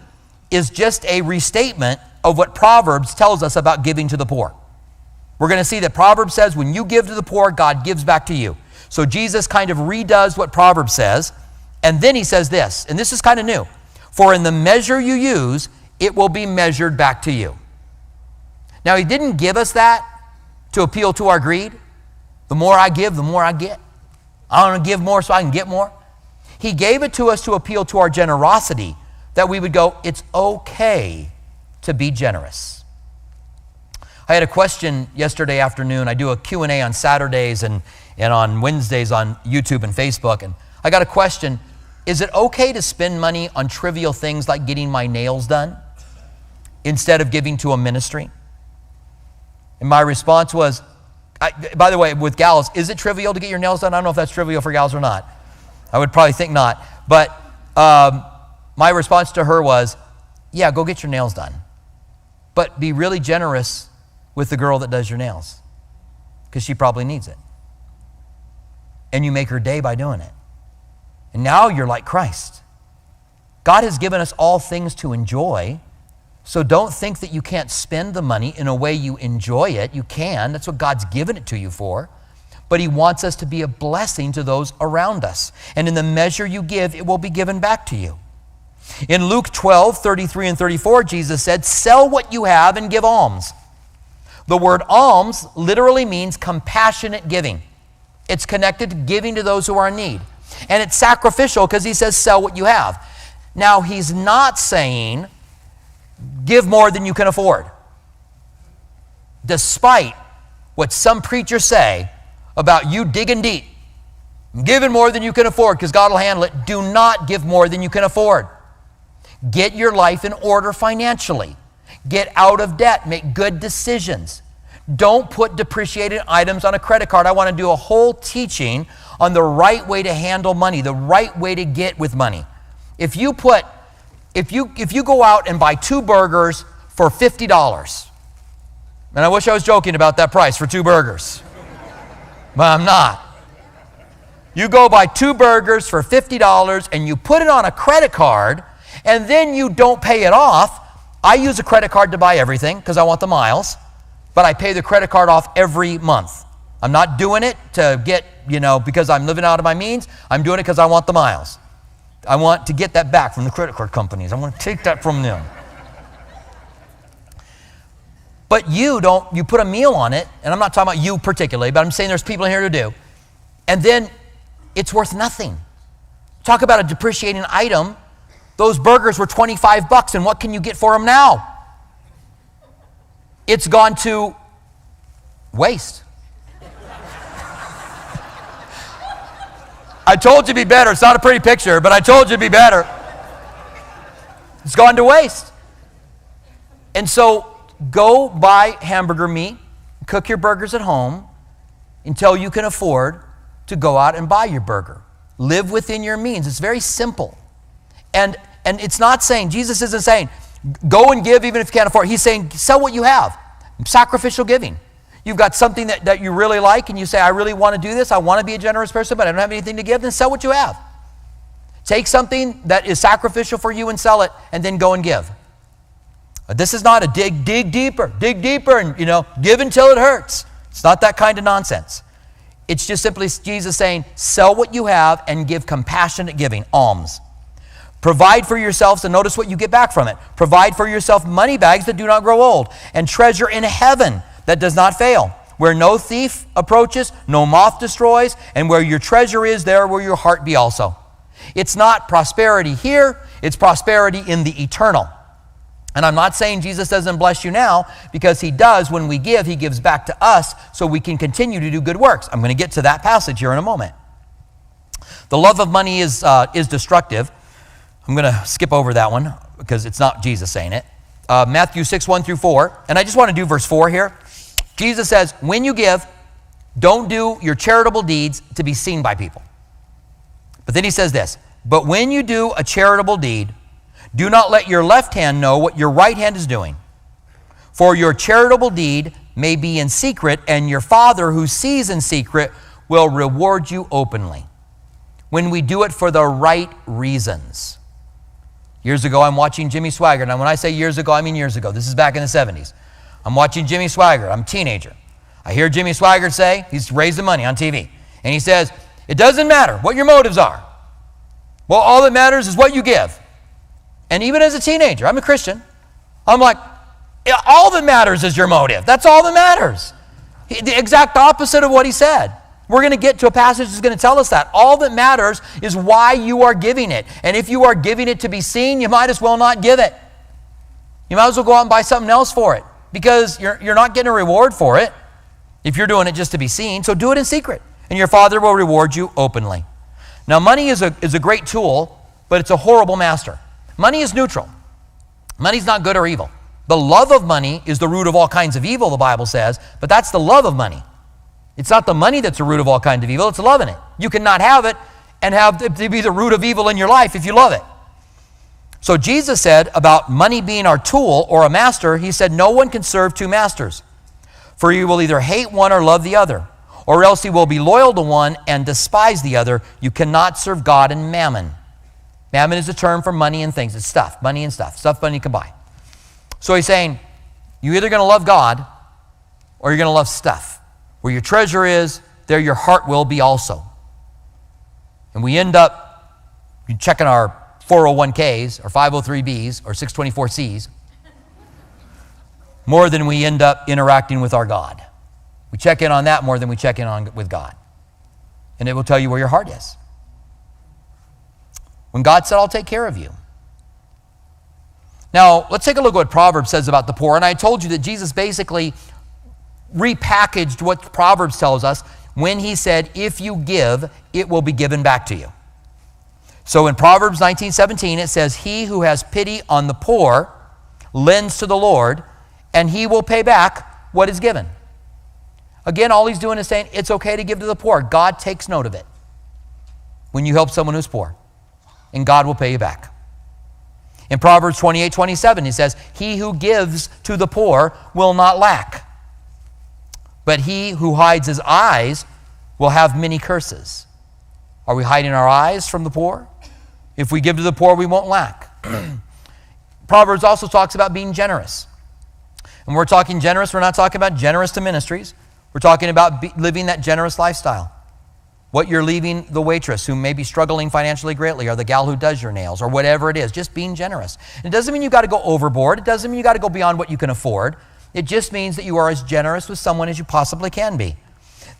[0.54, 4.54] is just a restatement of what Proverbs tells us about giving to the poor.
[5.38, 8.04] We're going to see that Proverbs says when you give to the poor, God gives
[8.04, 8.56] back to you.
[8.88, 11.32] So Jesus kind of redoes what Proverbs says,
[11.82, 13.66] and then he says this, and this is kind of new
[14.10, 17.58] For in the measure you use, it will be measured back to you.
[18.84, 20.06] Now, he didn't give us that
[20.72, 21.72] to appeal to our greed.
[22.48, 23.80] The more I give, the more I get.
[24.50, 25.90] I want to give more so I can get more.
[26.58, 28.96] He gave it to us to appeal to our generosity,
[29.34, 31.30] that we would go, it's okay
[31.82, 32.84] to be generous.
[34.28, 36.08] I had a question yesterday afternoon.
[36.08, 37.82] I do a Q&A on Saturdays and,
[38.16, 40.42] and on Wednesdays on YouTube and Facebook.
[40.42, 41.60] And I got a question.
[42.06, 45.76] Is it okay to spend money on trivial things like getting my nails done
[46.84, 48.30] instead of giving to a ministry?
[49.80, 50.80] And my response was,
[51.40, 53.92] I, by the way, with gals, is it trivial to get your nails done?
[53.92, 55.28] I don't know if that's trivial for gals or not.
[55.92, 56.82] I would probably think not.
[57.06, 57.28] But
[57.76, 58.24] um,
[58.76, 59.96] my response to her was,
[60.52, 61.52] yeah, go get your nails done.
[62.54, 63.88] But be really generous
[64.34, 65.60] with the girl that does your nails
[66.44, 67.36] because she probably needs it.
[69.12, 70.32] And you make her day by doing it.
[71.32, 72.62] And now you're like Christ.
[73.64, 75.80] God has given us all things to enjoy.
[76.44, 79.94] So don't think that you can't spend the money in a way you enjoy it.
[79.94, 80.52] You can.
[80.52, 82.10] That's what God's given it to you for.
[82.68, 85.52] But He wants us to be a blessing to those around us.
[85.74, 88.18] And in the measure you give, it will be given back to you.
[89.08, 93.52] In Luke 12, 33 and 34, Jesus said, Sell what you have and give alms.
[94.46, 97.62] The word alms literally means compassionate giving.
[98.28, 100.20] It's connected to giving to those who are in need.
[100.68, 103.04] And it's sacrificial because he says, Sell what you have.
[103.54, 105.26] Now, he's not saying
[106.44, 107.66] give more than you can afford.
[109.44, 110.14] Despite
[110.74, 112.10] what some preachers say
[112.56, 113.64] about you digging deep,
[114.64, 117.68] giving more than you can afford because God will handle it, do not give more
[117.68, 118.46] than you can afford.
[119.50, 121.56] Get your life in order financially.
[122.08, 123.08] Get out of debt.
[123.08, 124.42] Make good decisions.
[124.96, 127.26] Don't put depreciated items on a credit card.
[127.26, 128.86] I want to do a whole teaching
[129.18, 132.44] on the right way to handle money, the right way to get with money.
[132.98, 133.64] If you put
[134.34, 138.08] if you, if you go out and buy two burgers for $50,
[139.14, 141.40] and I wish I was joking about that price for two burgers,
[142.56, 143.20] but I'm not.
[144.54, 148.64] You go buy two burgers for $50 and you put it on a credit card
[149.04, 150.80] and then you don't pay it off.
[151.22, 153.76] I use a credit card to buy everything because I want the miles,
[154.34, 156.44] but I pay the credit card off every month.
[156.82, 160.06] I'm not doing it to get, you know, because I'm living out of my means.
[160.30, 161.58] I'm doing it because I want the miles.
[162.28, 164.32] I want to get that back from the credit card companies.
[164.32, 165.44] I want to take that from them.
[168.48, 171.18] But you don't, you put a meal on it, and I'm not talking about you
[171.18, 172.94] particularly, but I'm saying there's people here to do,
[173.66, 174.10] and then
[174.74, 175.56] it's worth nothing.
[176.44, 177.96] Talk about a depreciating item.
[178.56, 181.50] Those burgers were 25 bucks, and what can you get for them now?
[183.46, 184.34] It's gone to
[185.52, 186.02] waste.
[190.06, 190.90] I told you to be better.
[190.90, 192.86] It's not a pretty picture, but I told you to be better.
[194.64, 195.52] It's gone to waste.
[196.94, 197.46] And so
[197.90, 199.56] go buy hamburger meat,
[200.06, 201.26] cook your burgers at home
[202.04, 203.22] until you can afford
[203.66, 205.02] to go out and buy your burger.
[205.38, 206.46] Live within your means.
[206.46, 207.36] It's very simple.
[208.14, 210.30] And and it's not saying Jesus isn't saying
[210.88, 212.08] go and give even if you can't afford.
[212.08, 213.38] He's saying sell what you have.
[213.84, 214.76] Sacrificial giving.
[215.24, 217.80] You've got something that, that you really like and you say, I really want to
[217.80, 218.12] do this.
[218.12, 220.02] I want to be a generous person, but I don't have anything to give.
[220.02, 220.78] Then sell what you have.
[221.84, 225.30] Take something that is sacrificial for you and sell it, and then go and give.
[226.48, 229.98] This is not a dig, dig deeper, dig deeper, and you know, give until it
[229.98, 230.44] hurts.
[230.70, 232.02] It's not that kind of nonsense.
[232.68, 237.20] It's just simply Jesus saying, sell what you have and give compassionate giving, alms.
[238.04, 240.18] Provide for yourselves, and notice what you get back from it.
[240.36, 244.60] Provide for yourself money bags that do not grow old, and treasure in heaven that
[244.60, 249.64] does not fail, where no thief approaches, no moth destroys, and where your treasure is,
[249.64, 250.94] there will your heart be also.
[251.54, 255.08] It's not prosperity here, it's prosperity in the eternal.
[255.94, 259.46] And I'm not saying Jesus doesn't bless you now, because he does when we give,
[259.46, 262.28] he gives back to us so we can continue to do good works.
[262.30, 263.94] I'm going to get to that passage here in a moment.
[265.30, 267.32] The love of money is, uh, is destructive.
[268.06, 270.84] I'm going to skip over that one because it's not Jesus saying it.
[271.28, 272.84] Uh, Matthew 6, 1 through 4.
[272.88, 274.16] And I just want to do verse 4 here.
[274.76, 276.06] Jesus says, when you give,
[276.78, 279.42] don't do your charitable deeds to be seen by people.
[280.66, 283.54] But then he says this But when you do a charitable deed,
[284.14, 286.76] do not let your left hand know what your right hand is doing.
[287.72, 292.52] For your charitable deed may be in secret, and your Father who sees in secret
[292.88, 294.46] will reward you openly.
[295.30, 297.78] When we do it for the right reasons.
[298.84, 300.30] Years ago, I'm watching Jimmy Swaggart.
[300.30, 301.72] And when I say years ago, I mean years ago.
[301.72, 302.72] This is back in the 70s.
[303.24, 304.30] I'm watching Jimmy Swaggart.
[304.30, 304.94] I'm a teenager.
[305.44, 307.88] I hear Jimmy Swaggart say, he's raising money on TV.
[308.22, 308.70] And he says,
[309.08, 310.64] It doesn't matter what your motives are.
[311.66, 313.18] Well, all that matters is what you give.
[314.10, 315.62] And even as a teenager, I'm a Christian.
[316.26, 316.58] I'm like,
[317.46, 318.84] all that matters is your motive.
[318.84, 319.92] That's all that matters.
[320.48, 322.36] The exact opposite of what he said.
[322.68, 324.50] We're going to get to a passage that's going to tell us that.
[324.54, 327.06] All that matters is why you are giving it.
[327.22, 329.78] And if you are giving it to be seen, you might as well not give
[329.78, 329.94] it.
[331.10, 333.74] You might as well go out and buy something else for it because you're, you're
[333.74, 334.92] not getting a reward for it
[335.62, 336.82] if you're doing it just to be seen.
[336.82, 339.64] So do it in secret, and your Father will reward you openly.
[340.26, 343.38] Now, money is a, is a great tool, but it's a horrible master.
[343.76, 344.48] Money is neutral,
[345.38, 346.30] money's not good or evil.
[346.66, 349.60] The love of money is the root of all kinds of evil, the Bible says,
[349.80, 350.82] but that's the love of money.
[351.56, 353.76] It's not the money that's the root of all kinds of evil, it's loving it.
[353.98, 354.76] You cannot have it
[355.22, 357.62] and have it be the root of evil in your life if you love it.
[358.80, 362.68] So Jesus said about money being our tool or a master, he said, No one
[362.68, 363.82] can serve two masters.
[364.56, 366.46] For you will either hate one or love the other,
[366.86, 369.62] or else he will be loyal to one and despise the other.
[369.80, 371.52] You cannot serve God and mammon.
[372.32, 373.74] Mammon is a term for money and things.
[373.74, 375.52] It's stuff, money and stuff, stuff money can buy.
[376.40, 376.98] So he's saying,
[377.62, 378.66] you're either going to love God
[379.58, 380.53] or you're going to love stuff.
[381.04, 383.62] Where your treasure is, there your heart will be also.
[385.12, 386.24] And we end up
[386.78, 387.36] checking our
[387.68, 390.68] 401ks or 503bs or 624cs
[392.64, 394.82] more than we end up interacting with our God.
[395.52, 397.54] We check in on that more than we check in on with God.
[398.58, 399.76] And it will tell you where your heart is.
[401.90, 403.10] When God said, I'll take care of you.
[405.12, 407.14] Now, let's take a look at what Proverbs says about the poor.
[407.14, 408.72] And I told you that Jesus basically
[409.74, 411.82] repackaged what Proverbs tells us
[412.14, 415.32] when he said, If you give, it will be given back to you.
[416.44, 420.32] So in Proverbs 19 17, it says, He who has pity on the poor
[420.92, 422.02] lends to the Lord,
[422.52, 424.46] and he will pay back what is given.
[425.66, 427.82] Again, all he's doing is saying it's okay to give to the poor.
[427.82, 428.84] God takes note of it
[430.12, 431.16] when you help someone who's poor,
[431.92, 432.94] and God will pay you back.
[434.10, 438.83] In Proverbs 28 27, he says, He who gives to the poor will not lack.
[440.24, 442.04] But he who hides his eyes
[442.58, 443.86] will have many curses.
[444.66, 446.28] Are we hiding our eyes from the poor?
[446.96, 448.50] If we give to the poor, we won't lack.
[449.86, 451.66] Proverbs also talks about being generous.
[452.66, 455.14] And we're talking generous, we're not talking about generous to ministries.
[455.52, 457.70] We're talking about living that generous lifestyle.
[458.50, 461.96] What you're leaving the waitress who may be struggling financially greatly, or the gal who
[461.96, 464.16] does your nails, or whatever it is, just being generous.
[464.44, 466.48] It doesn't mean you've got to go overboard, it doesn't mean you've got to go
[466.48, 467.56] beyond what you can afford.
[467.94, 470.96] It just means that you are as generous with someone as you possibly can be.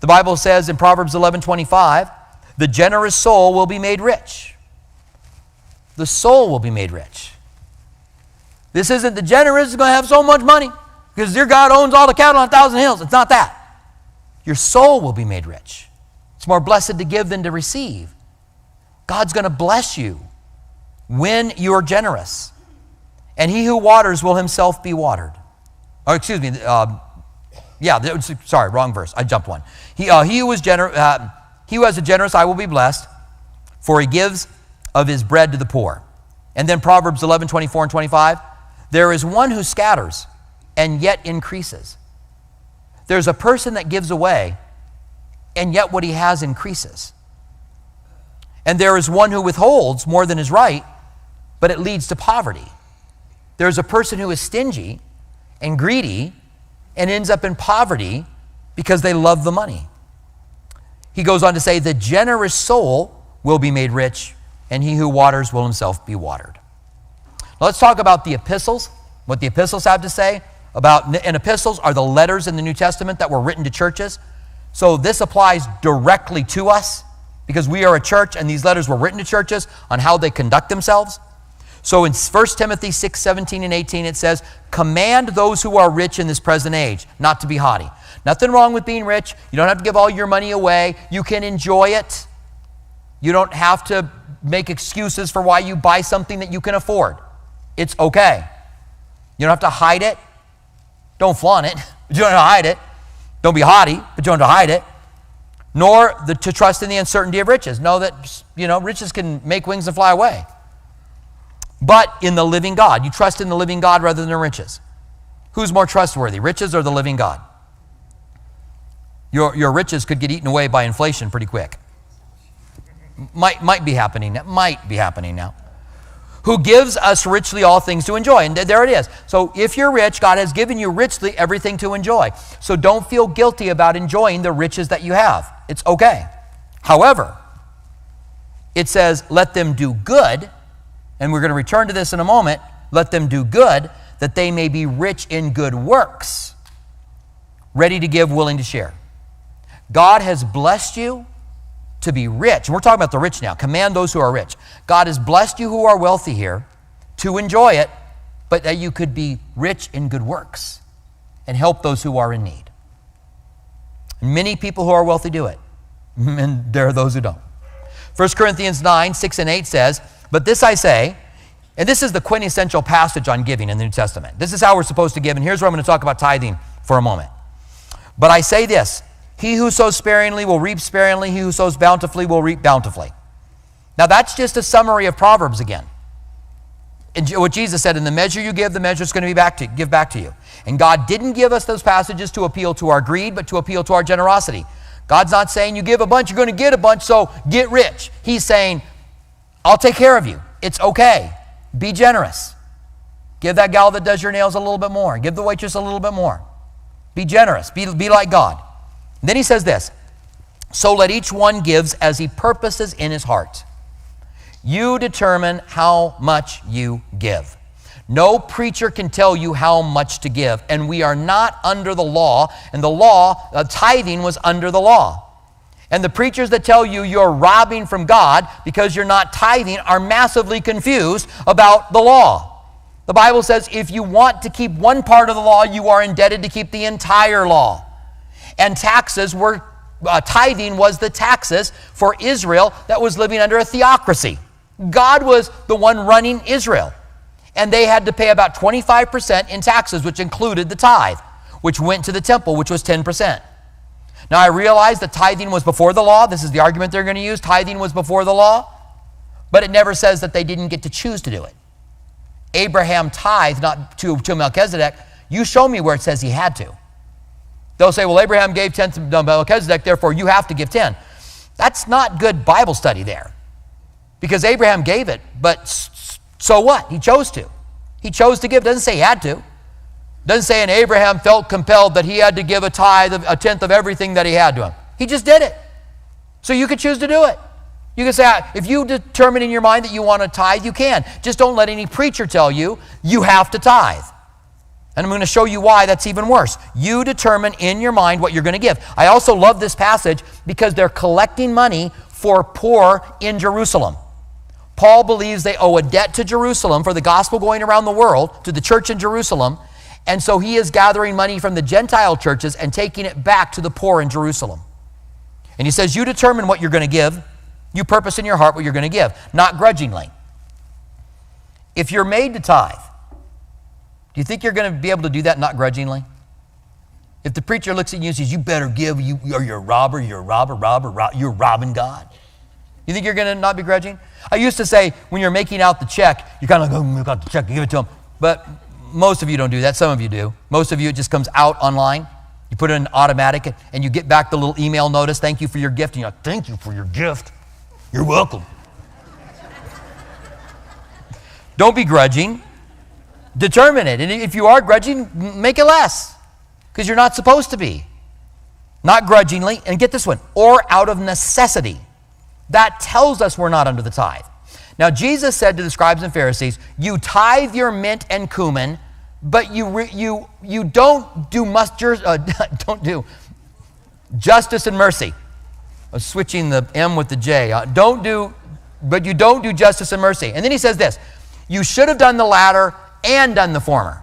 [0.00, 2.10] The Bible says in Proverbs 11 25,
[2.58, 4.54] the generous soul will be made rich.
[5.96, 7.32] The soul will be made rich.
[8.72, 10.70] This isn't the generous is going to have so much money
[11.14, 13.00] because your God owns all the cattle on a thousand hills.
[13.00, 13.60] It's not that.
[14.44, 15.88] Your soul will be made rich.
[16.36, 18.12] It's more blessed to give than to receive.
[19.06, 20.20] God's going to bless you
[21.08, 22.52] when you are generous.
[23.36, 25.32] And he who waters will himself be watered.
[26.06, 26.50] Oh, excuse me.
[26.64, 26.98] Uh,
[27.80, 29.12] yeah, sorry, wrong verse.
[29.16, 29.62] I jumped one.
[29.96, 31.28] He, uh, he, who is gener- uh,
[31.68, 33.08] he who has a generous eye will be blessed,
[33.80, 34.46] for he gives
[34.94, 36.02] of his bread to the poor.
[36.54, 38.38] And then Proverbs 11, 24 and 25.
[38.90, 40.26] There is one who scatters
[40.76, 41.96] and yet increases.
[43.06, 44.56] There's a person that gives away,
[45.56, 47.12] and yet what he has increases.
[48.64, 50.84] And there is one who withholds more than is right,
[51.60, 52.66] but it leads to poverty.
[53.56, 55.00] There's a person who is stingy
[55.60, 56.32] and greedy
[56.96, 58.24] and ends up in poverty
[58.76, 59.88] because they love the money.
[61.12, 64.34] He goes on to say, The generous soul will be made rich,
[64.70, 66.58] and he who waters will himself be watered.
[67.60, 68.90] Let's talk about the epistles,
[69.26, 70.42] what the epistles have to say
[70.74, 74.18] about, and epistles are the letters in the New Testament that were written to churches.
[74.72, 77.04] So this applies directly to us
[77.46, 80.30] because we are a church and these letters were written to churches on how they
[80.30, 81.20] conduct themselves.
[81.84, 86.18] So in 1 Timothy 6 17 and 18, it says, Command those who are rich
[86.18, 87.88] in this present age not to be haughty.
[88.24, 89.34] Nothing wrong with being rich.
[89.52, 90.96] You don't have to give all your money away.
[91.10, 92.26] You can enjoy it.
[93.20, 94.10] You don't have to
[94.42, 97.16] make excuses for why you buy something that you can afford.
[97.76, 98.44] It's okay.
[99.36, 100.16] You don't have to hide it.
[101.18, 101.74] Don't flaunt it,
[102.08, 102.78] you don't have to hide it.
[103.42, 104.82] Don't be haughty, but you don't have to hide it.
[105.74, 107.78] Nor the, to trust in the uncertainty of riches.
[107.78, 110.46] Know that, you know, riches can make wings and fly away
[111.86, 113.04] but in the living God.
[113.04, 114.80] You trust in the living God rather than the riches.
[115.52, 117.40] Who's more trustworthy, riches or the living God?
[119.32, 121.78] Your, your riches could get eaten away by inflation pretty quick.
[123.34, 124.38] Might, might be happening.
[124.46, 125.54] Might be happening now.
[126.44, 128.44] who gives us richly all things to enjoy.
[128.44, 129.08] And there it is.
[129.26, 132.30] So if you're rich, God has given you richly everything to enjoy.
[132.60, 135.50] So don't feel guilty about enjoying the riches that you have.
[135.68, 136.26] It's okay.
[136.82, 137.36] However,
[138.74, 140.50] it says, let them do good,
[141.20, 142.60] and we're going to return to this in a moment.
[142.90, 146.54] Let them do good, that they may be rich in good works,
[147.74, 148.94] ready to give, willing to share.
[149.92, 151.26] God has blessed you
[152.00, 152.68] to be rich.
[152.68, 153.54] We're talking about the rich now.
[153.54, 154.56] Command those who are rich.
[154.86, 156.66] God has blessed you who are wealthy here
[157.18, 157.90] to enjoy it,
[158.48, 160.80] but that you could be rich in good works
[161.46, 162.64] and help those who are in need.
[164.20, 165.58] Many people who are wealthy do it,
[166.16, 167.38] and there are those who don't.
[168.16, 170.00] 1 Corinthians 9, 6 and 8 says,
[170.30, 171.16] But this I say,
[171.76, 174.38] and this is the quintessential passage on giving in the New Testament.
[174.38, 176.18] This is how we're supposed to give, and here's where I'm going to talk about
[176.18, 177.30] tithing for a moment.
[178.16, 179.02] But I say this
[179.38, 183.10] he who sows sparingly will reap sparingly, he who sows bountifully will reap bountifully.
[183.98, 185.84] Now, that's just a summary of Proverbs again.
[187.16, 189.34] And what Jesus said, in the measure you give, the measure is going to be
[189.34, 190.34] back to give back to you.
[190.66, 193.84] And God didn't give us those passages to appeal to our greed, but to appeal
[193.84, 194.64] to our generosity.
[195.06, 197.70] God's not saying you give a bunch, you're going to get a bunch, so get
[197.70, 198.10] rich.
[198.22, 198.82] He's saying,
[199.64, 200.40] I'll take care of you.
[200.62, 201.32] It's okay.
[201.76, 202.54] Be generous.
[203.40, 205.18] Give that gal that does your nails a little bit more.
[205.18, 206.40] Give the waitress a little bit more.
[207.14, 207.70] Be generous.
[207.70, 208.62] Be, be like God.
[209.22, 209.90] Then he says this
[210.72, 213.64] So let each one gives as he purposes in his heart.
[214.62, 217.56] You determine how much you give.
[218.08, 222.04] No preacher can tell you how much to give, and we are not under the
[222.04, 225.22] law, and the law, uh, tithing was under the law.
[225.90, 230.00] And the preachers that tell you you're robbing from God because you're not tithing are
[230.00, 232.62] massively confused about the law.
[233.06, 236.02] The Bible says if you want to keep one part of the law, you are
[236.02, 237.84] indebted to keep the entire law
[238.58, 239.62] and taxes were,
[240.06, 244.38] uh, tithing was the taxes for Israel that was living under a theocracy.
[244.90, 246.92] God was the one running Israel.
[247.56, 251.18] And they had to pay about 25% in taxes, which included the tithe,
[251.60, 253.40] which went to the temple, which was 10%.
[254.30, 256.26] Now, I realize that tithing was before the law.
[256.26, 257.40] This is the argument they're going to use.
[257.40, 258.70] Tithing was before the law,
[259.50, 261.54] but it never says that they didn't get to choose to do it.
[262.54, 264.94] Abraham tithed not to, to Melchizedek.
[265.28, 266.76] You show me where it says he had to.
[267.76, 270.96] They'll say, well, Abraham gave 10 to Melchizedek, therefore you have to give 10.
[271.56, 273.34] That's not good Bible study there.
[274.20, 275.68] Because Abraham gave it, but
[276.44, 276.92] so what?
[276.92, 277.48] He chose to.
[278.02, 278.64] He chose to give.
[278.64, 279.42] Doesn't say he had to.
[280.26, 283.34] Doesn't say, and Abraham felt compelled that he had to give a tithe, of, a
[283.34, 284.72] tenth of everything that he had to him.
[284.98, 285.56] He just did it.
[286.42, 287.38] So you could choose to do it.
[287.96, 290.72] You can say, if you determine in your mind that you want to tithe, you
[290.74, 291.02] can.
[291.22, 294.04] Just don't let any preacher tell you you have to tithe.
[294.96, 296.58] And I'm going to show you why that's even worse.
[296.76, 298.84] You determine in your mind what you're going to give.
[298.98, 303.96] I also love this passage because they're collecting money for poor in Jerusalem.
[304.76, 308.44] Paul believes they owe a debt to Jerusalem for the gospel going around the world,
[308.44, 309.58] to the church in Jerusalem.
[310.06, 313.60] And so he is gathering money from the Gentile churches and taking it back to
[313.60, 314.60] the poor in Jerusalem.
[315.58, 317.22] And he says, You determine what you're going to give.
[317.72, 320.10] You purpose in your heart what you're going to give, not grudgingly.
[321.74, 322.74] If you're made to tithe,
[323.10, 326.04] do you think you're going to be able to do that not grudgingly?
[327.24, 330.00] If the preacher looks at you and says, You better give, you, you're a robber,
[330.00, 332.08] you're a robber, robber, robber you're robbing God.
[332.86, 333.98] You think you're going to not be grudging?
[334.30, 336.82] I used to say, when you're making out the check, oh, you kind of go,
[336.84, 337.86] oh, got the check, give it to him.
[338.20, 338.46] But
[338.92, 339.76] most of you don't do that.
[339.76, 340.34] Some of you do.
[340.50, 342.06] Most of you, it just comes out online.
[342.50, 345.48] You put it in automatic and you get back the little email notice, thank you
[345.48, 345.94] for your gift.
[345.94, 347.32] And you're like, thank you for your gift.
[347.92, 348.42] You're welcome.
[351.56, 352.42] don't be grudging.
[353.36, 354.00] Determine it.
[354.00, 356.14] And if you are grudging, make it less
[356.72, 357.84] because you're not supposed to be.
[358.82, 361.80] Not grudgingly, and get this one, or out of necessity.
[362.50, 364.24] That tells us we're not under the tithe.
[364.78, 368.78] Now, Jesus said to the scribes and Pharisees, You tithe your mint and cumin,
[369.22, 372.16] but you, re, you, you don't do muster, uh,
[372.66, 373.04] don't do
[374.18, 375.14] justice and mercy.
[375.92, 377.52] I'm switching the M with the J.
[377.52, 378.34] Uh, don't do,
[378.82, 380.32] but you don't do justice and mercy.
[380.34, 380.98] And then he says this
[381.48, 382.74] You should have done the latter
[383.04, 384.02] and done the former.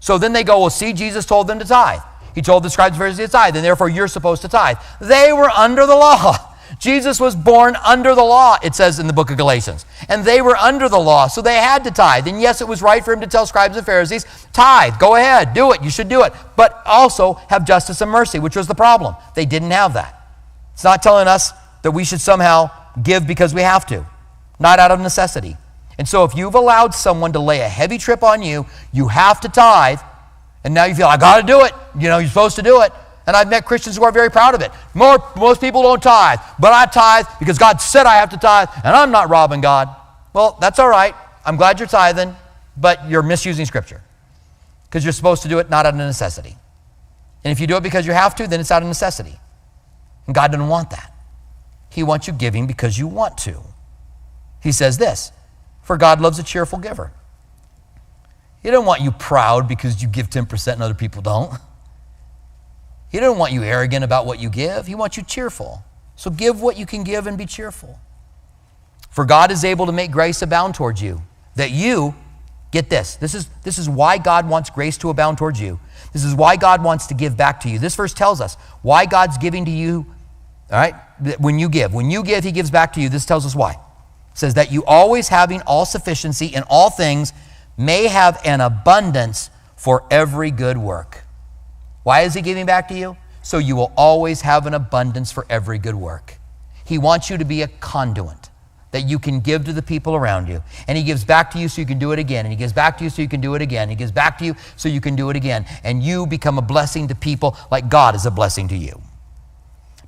[0.00, 2.00] So then they go, well, see, Jesus told them to tithe.
[2.34, 4.78] He told the scribes and Pharisees to tithe, and therefore you're supposed to tithe.
[5.00, 6.49] They were under the law.
[6.78, 9.84] Jesus was born under the law, it says in the book of Galatians.
[10.08, 12.28] And they were under the law, so they had to tithe.
[12.28, 15.52] And yes, it was right for him to tell scribes and Pharisees, tithe, go ahead,
[15.52, 16.32] do it, you should do it.
[16.56, 19.16] But also have justice and mercy, which was the problem.
[19.34, 20.16] They didn't have that.
[20.74, 21.52] It's not telling us
[21.82, 22.70] that we should somehow
[23.02, 24.06] give because we have to,
[24.58, 25.56] not out of necessity.
[25.98, 29.40] And so if you've allowed someone to lay a heavy trip on you, you have
[29.42, 30.00] to tithe,
[30.64, 31.72] and now you feel, I got to do it.
[31.98, 32.92] You know, you're supposed to do it.
[33.30, 34.72] And I've met Christians who are very proud of it.
[34.92, 38.68] More, most people don't tithe, but I tithe because God said I have to tithe,
[38.82, 39.88] and I'm not robbing God.
[40.32, 41.14] Well, that's all right.
[41.46, 42.34] I'm glad you're tithing,
[42.76, 44.02] but you're misusing Scripture
[44.86, 46.56] because you're supposed to do it not out of necessity.
[47.44, 49.38] And if you do it because you have to, then it's out of necessity.
[50.26, 51.14] And God doesn't want that.
[51.88, 53.60] He wants you giving because you want to.
[54.60, 55.30] He says this
[55.82, 57.12] For God loves a cheerful giver.
[58.60, 61.52] He doesn't want you proud because you give 10% and other people don't.
[63.10, 64.86] He doesn't want you arrogant about what you give.
[64.86, 65.84] He wants you cheerful.
[66.16, 67.98] So give what you can give and be cheerful.
[69.10, 71.22] For God is able to make grace abound towards you,
[71.56, 72.14] that you,
[72.70, 75.80] get this, this is, this is why God wants grace to abound towards you.
[76.12, 77.78] This is why God wants to give back to you.
[77.80, 80.06] This verse tells us why God's giving to you,
[80.70, 80.94] all right,
[81.40, 81.92] when you give.
[81.92, 83.08] When you give, He gives back to you.
[83.08, 83.72] This tells us why.
[83.72, 87.32] It says that you always having all sufficiency in all things
[87.76, 91.24] may have an abundance for every good work.
[92.02, 93.16] Why is He giving back to you?
[93.42, 96.38] So you will always have an abundance for every good work.
[96.84, 98.50] He wants you to be a conduit
[98.90, 100.62] that you can give to the people around you.
[100.88, 102.44] And He gives back to you so you can do it again.
[102.44, 103.88] And He gives back to you so you can do it again.
[103.88, 105.64] He gives back to you so you can do it again.
[105.84, 109.00] And you become a blessing to people like God is a blessing to you.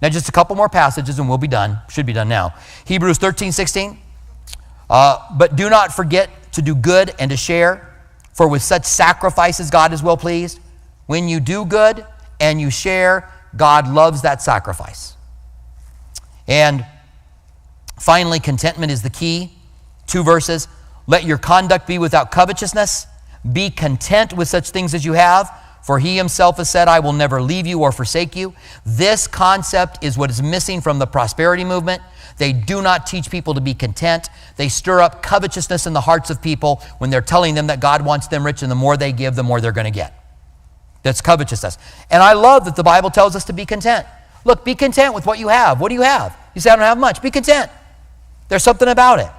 [0.00, 1.78] Now, just a couple more passages and we'll be done.
[1.88, 2.54] Should be done now.
[2.84, 3.98] Hebrews 13, 16.
[4.90, 7.88] Uh, but do not forget to do good and to share,
[8.34, 10.58] for with such sacrifices God is well pleased.
[11.12, 12.06] When you do good
[12.40, 15.14] and you share, God loves that sacrifice.
[16.48, 16.86] And
[18.00, 19.52] finally, contentment is the key.
[20.06, 20.68] Two verses.
[21.06, 23.06] Let your conduct be without covetousness.
[23.52, 25.50] Be content with such things as you have,
[25.84, 28.54] for he himself has said, I will never leave you or forsake you.
[28.86, 32.00] This concept is what is missing from the prosperity movement.
[32.38, 34.30] They do not teach people to be content.
[34.56, 38.02] They stir up covetousness in the hearts of people when they're telling them that God
[38.02, 40.20] wants them rich, and the more they give, the more they're going to get.
[41.02, 41.78] That's covetousness.
[42.10, 44.06] And I love that the Bible tells us to be content.
[44.44, 45.80] Look, be content with what you have.
[45.80, 46.36] What do you have?
[46.54, 47.22] You say, I don't have much.
[47.22, 47.70] Be content.
[48.48, 49.30] There's something about it.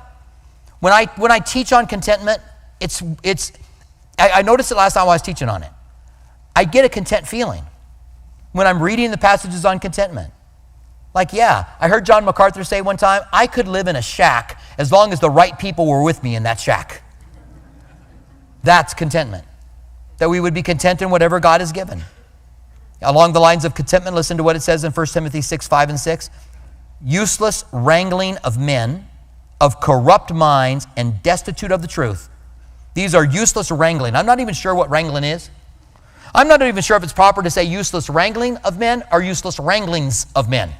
[0.80, 2.42] When I, when I teach on contentment,
[2.80, 3.54] it's, it's
[4.20, 5.72] I, I noticed it last time I was teaching on it.
[6.56, 7.64] I get a content feeling
[8.52, 10.34] when I'm reading the passages on contentment.
[11.16, 14.60] Like, yeah, I heard John MacArthur say one time, I could live in a shack
[14.78, 17.04] as long as the right people were with me in that shack.
[18.64, 19.46] That's contentment
[20.24, 22.02] that we would be content in whatever God has given.
[23.02, 25.90] Along the lines of contentment, listen to what it says in 1 Timothy 6 5
[25.90, 26.30] and 6.
[27.04, 29.06] Useless wrangling of men,
[29.60, 32.30] of corrupt minds, and destitute of the truth.
[32.94, 34.16] These are useless wrangling.
[34.16, 35.50] I'm not even sure what wrangling is.
[36.34, 39.60] I'm not even sure if it's proper to say useless wrangling of men or useless
[39.60, 40.72] wranglings of men.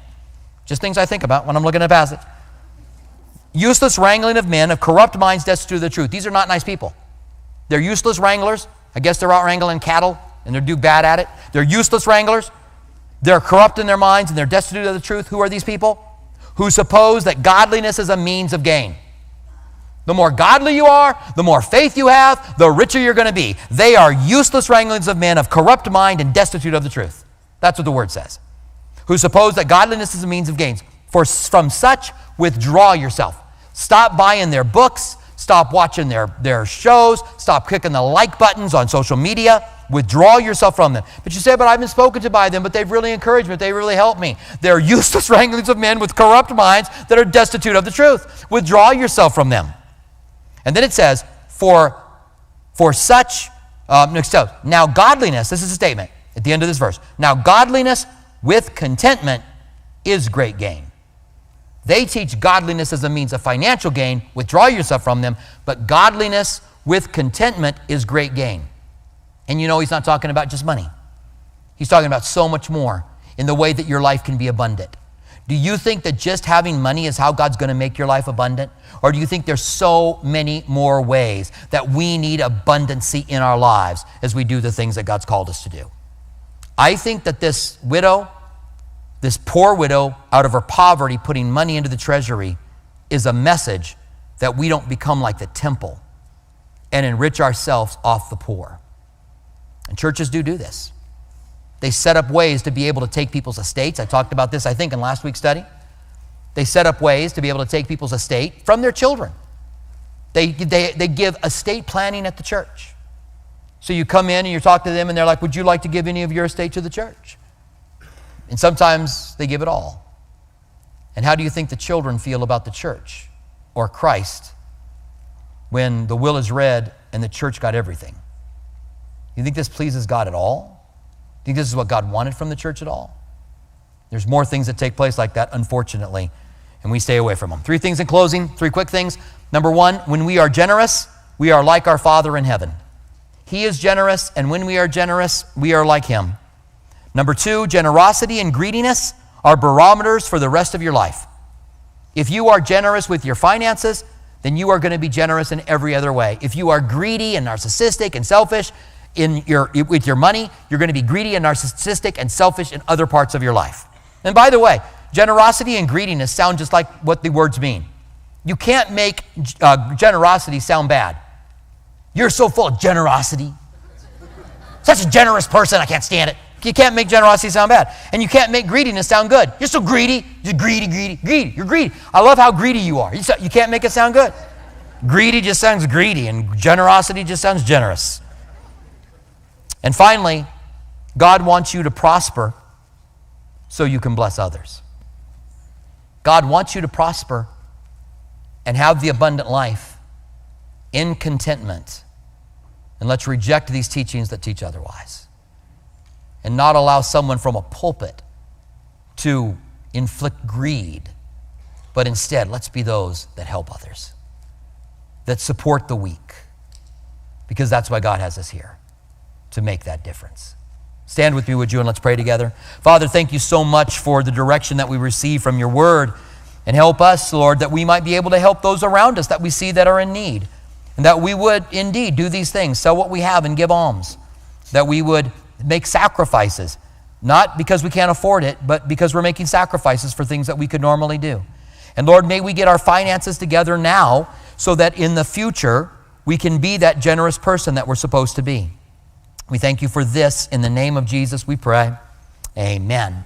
[0.64, 2.20] Just things I think about when I'm looking at a passage.
[3.52, 6.10] Useless wrangling of men, of corrupt minds, destitute of the truth.
[6.10, 6.94] These are not nice people.
[7.68, 8.68] They're useless wranglers.
[8.94, 11.28] I guess they're out wrangling cattle and they're do bad at it.
[11.52, 12.50] They're useless wranglers.
[13.22, 15.28] They're corrupt in their minds and they're destitute of the truth.
[15.28, 15.98] Who are these people?
[16.56, 18.96] Who suppose that godliness is a means of gain.
[20.06, 23.32] The more godly you are, the more faith you have, the richer you're going to
[23.32, 23.56] be.
[23.70, 27.24] They are useless wranglings of men of corrupt mind and destitute of the truth.
[27.60, 28.38] That's what the word says.
[29.06, 30.82] Who suppose that godliness is a means of gains.
[31.10, 33.40] For from such, withdraw yourself.
[33.72, 35.16] Stop buying their books.
[35.44, 37.20] Stop watching their, their shows.
[37.36, 39.62] Stop clicking the like buttons on social media.
[39.90, 41.04] Withdraw yourself from them.
[41.22, 43.56] But you say, but I've been spoken to by them, but they've really encouraged me,
[43.56, 44.38] they really helped me.
[44.62, 48.50] They're useless wranglings of men with corrupt minds that are destitute of the truth.
[48.50, 49.66] Withdraw yourself from them.
[50.64, 52.02] And then it says, for,
[52.72, 53.50] for such,
[53.86, 54.14] um,
[54.64, 56.98] now godliness, this is a statement at the end of this verse.
[57.18, 58.06] Now godliness
[58.42, 59.42] with contentment
[60.06, 60.86] is great gain.
[61.86, 64.22] They teach godliness as a means of financial gain.
[64.34, 65.36] Withdraw yourself from them.
[65.64, 68.62] But godliness with contentment is great gain.
[69.48, 70.88] And you know, he's not talking about just money,
[71.76, 73.04] he's talking about so much more
[73.36, 74.96] in the way that your life can be abundant.
[75.46, 78.28] Do you think that just having money is how God's going to make your life
[78.28, 78.72] abundant?
[79.02, 83.58] Or do you think there's so many more ways that we need abundancy in our
[83.58, 85.90] lives as we do the things that God's called us to do?
[86.78, 88.28] I think that this widow
[89.24, 92.58] this poor widow, out of her poverty, putting money into the treasury,
[93.08, 93.96] is a message
[94.40, 95.98] that we don't become like the temple
[96.92, 98.78] and enrich ourselves off the poor.
[99.88, 100.92] And churches do do this.
[101.80, 103.98] They set up ways to be able to take people's estates.
[103.98, 105.64] I talked about this, I think, in last week's study.
[106.54, 109.32] They set up ways to be able to take people's estate from their children.
[110.34, 112.94] They, they, they give estate planning at the church.
[113.80, 115.80] So you come in and you talk to them, and they're like, Would you like
[115.82, 117.38] to give any of your estate to the church?
[118.54, 120.16] And sometimes they give it all.
[121.16, 123.26] And how do you think the children feel about the church
[123.74, 124.52] or Christ
[125.70, 128.14] when the will is read and the church got everything?
[129.36, 130.86] You think this pleases God at all?
[131.42, 133.20] Do you think this is what God wanted from the church at all?
[134.10, 136.30] There's more things that take place like that, unfortunately.
[136.84, 137.58] and we stay away from them.
[137.58, 139.18] Three things in closing, three quick things.
[139.50, 142.70] Number one, when we are generous, we are like our Father in heaven.
[143.46, 146.34] He is generous, and when we are generous, we are like Him.
[147.14, 151.26] Number two, generosity and greediness are barometers for the rest of your life.
[152.14, 154.04] If you are generous with your finances,
[154.42, 156.38] then you are going to be generous in every other way.
[156.42, 158.72] If you are greedy and narcissistic and selfish
[159.14, 162.82] in your, with your money, you're going to be greedy and narcissistic and selfish in
[162.88, 163.84] other parts of your life.
[164.24, 164.80] And by the way,
[165.12, 167.84] generosity and greediness sound just like what the words mean.
[168.44, 169.22] You can't make
[169.60, 171.16] uh, generosity sound bad.
[172.12, 173.52] You're so full of generosity.
[174.82, 176.36] Such a generous person, I can't stand it.
[176.64, 177.94] You can't make generosity sound bad.
[178.12, 179.52] And you can't make greediness sound good.
[179.60, 180.24] You're so greedy.
[180.42, 181.50] You're greedy, greedy, greedy.
[181.50, 181.94] You're greedy.
[182.12, 183.14] I love how greedy you are.
[183.14, 184.32] You, you can't make it sound good.
[185.06, 188.22] Greedy just sounds greedy, and generosity just sounds generous.
[189.82, 190.46] And finally,
[191.18, 192.54] God wants you to prosper
[193.68, 194.80] so you can bless others.
[196.22, 197.48] God wants you to prosper
[198.64, 199.98] and have the abundant life
[200.92, 202.02] in contentment.
[202.98, 205.23] And let's reject these teachings that teach otherwise
[206.44, 208.22] and not allow someone from a pulpit
[209.16, 209.56] to
[209.92, 211.08] inflict greed,
[211.94, 214.12] but instead, let's be those that help others,
[215.26, 216.34] that support the weak,
[217.48, 218.78] because that's why God has us here,
[219.52, 220.54] to make that difference.
[221.06, 222.52] Stand with me, would you, and let's pray together.
[222.80, 226.12] Father, thank you so much for the direction that we receive from your word.
[226.66, 229.42] And help us, Lord, that we might be able to help those around us that
[229.42, 230.48] we see that are in need.
[230.96, 234.16] And that we would indeed do these things, sell what we have and give alms.
[234.72, 235.30] That we would
[235.64, 236.78] make sacrifices,
[237.22, 240.66] not because we can't afford it, but because we're making sacrifices for things that we
[240.66, 241.42] could normally do.
[241.96, 245.90] And Lord, may we get our finances together now so that in the future
[246.24, 248.70] we can be that generous person that we're supposed to be.
[249.50, 250.48] We thank you for this.
[250.48, 251.92] In the name of Jesus, we pray.
[252.56, 253.24] Amen.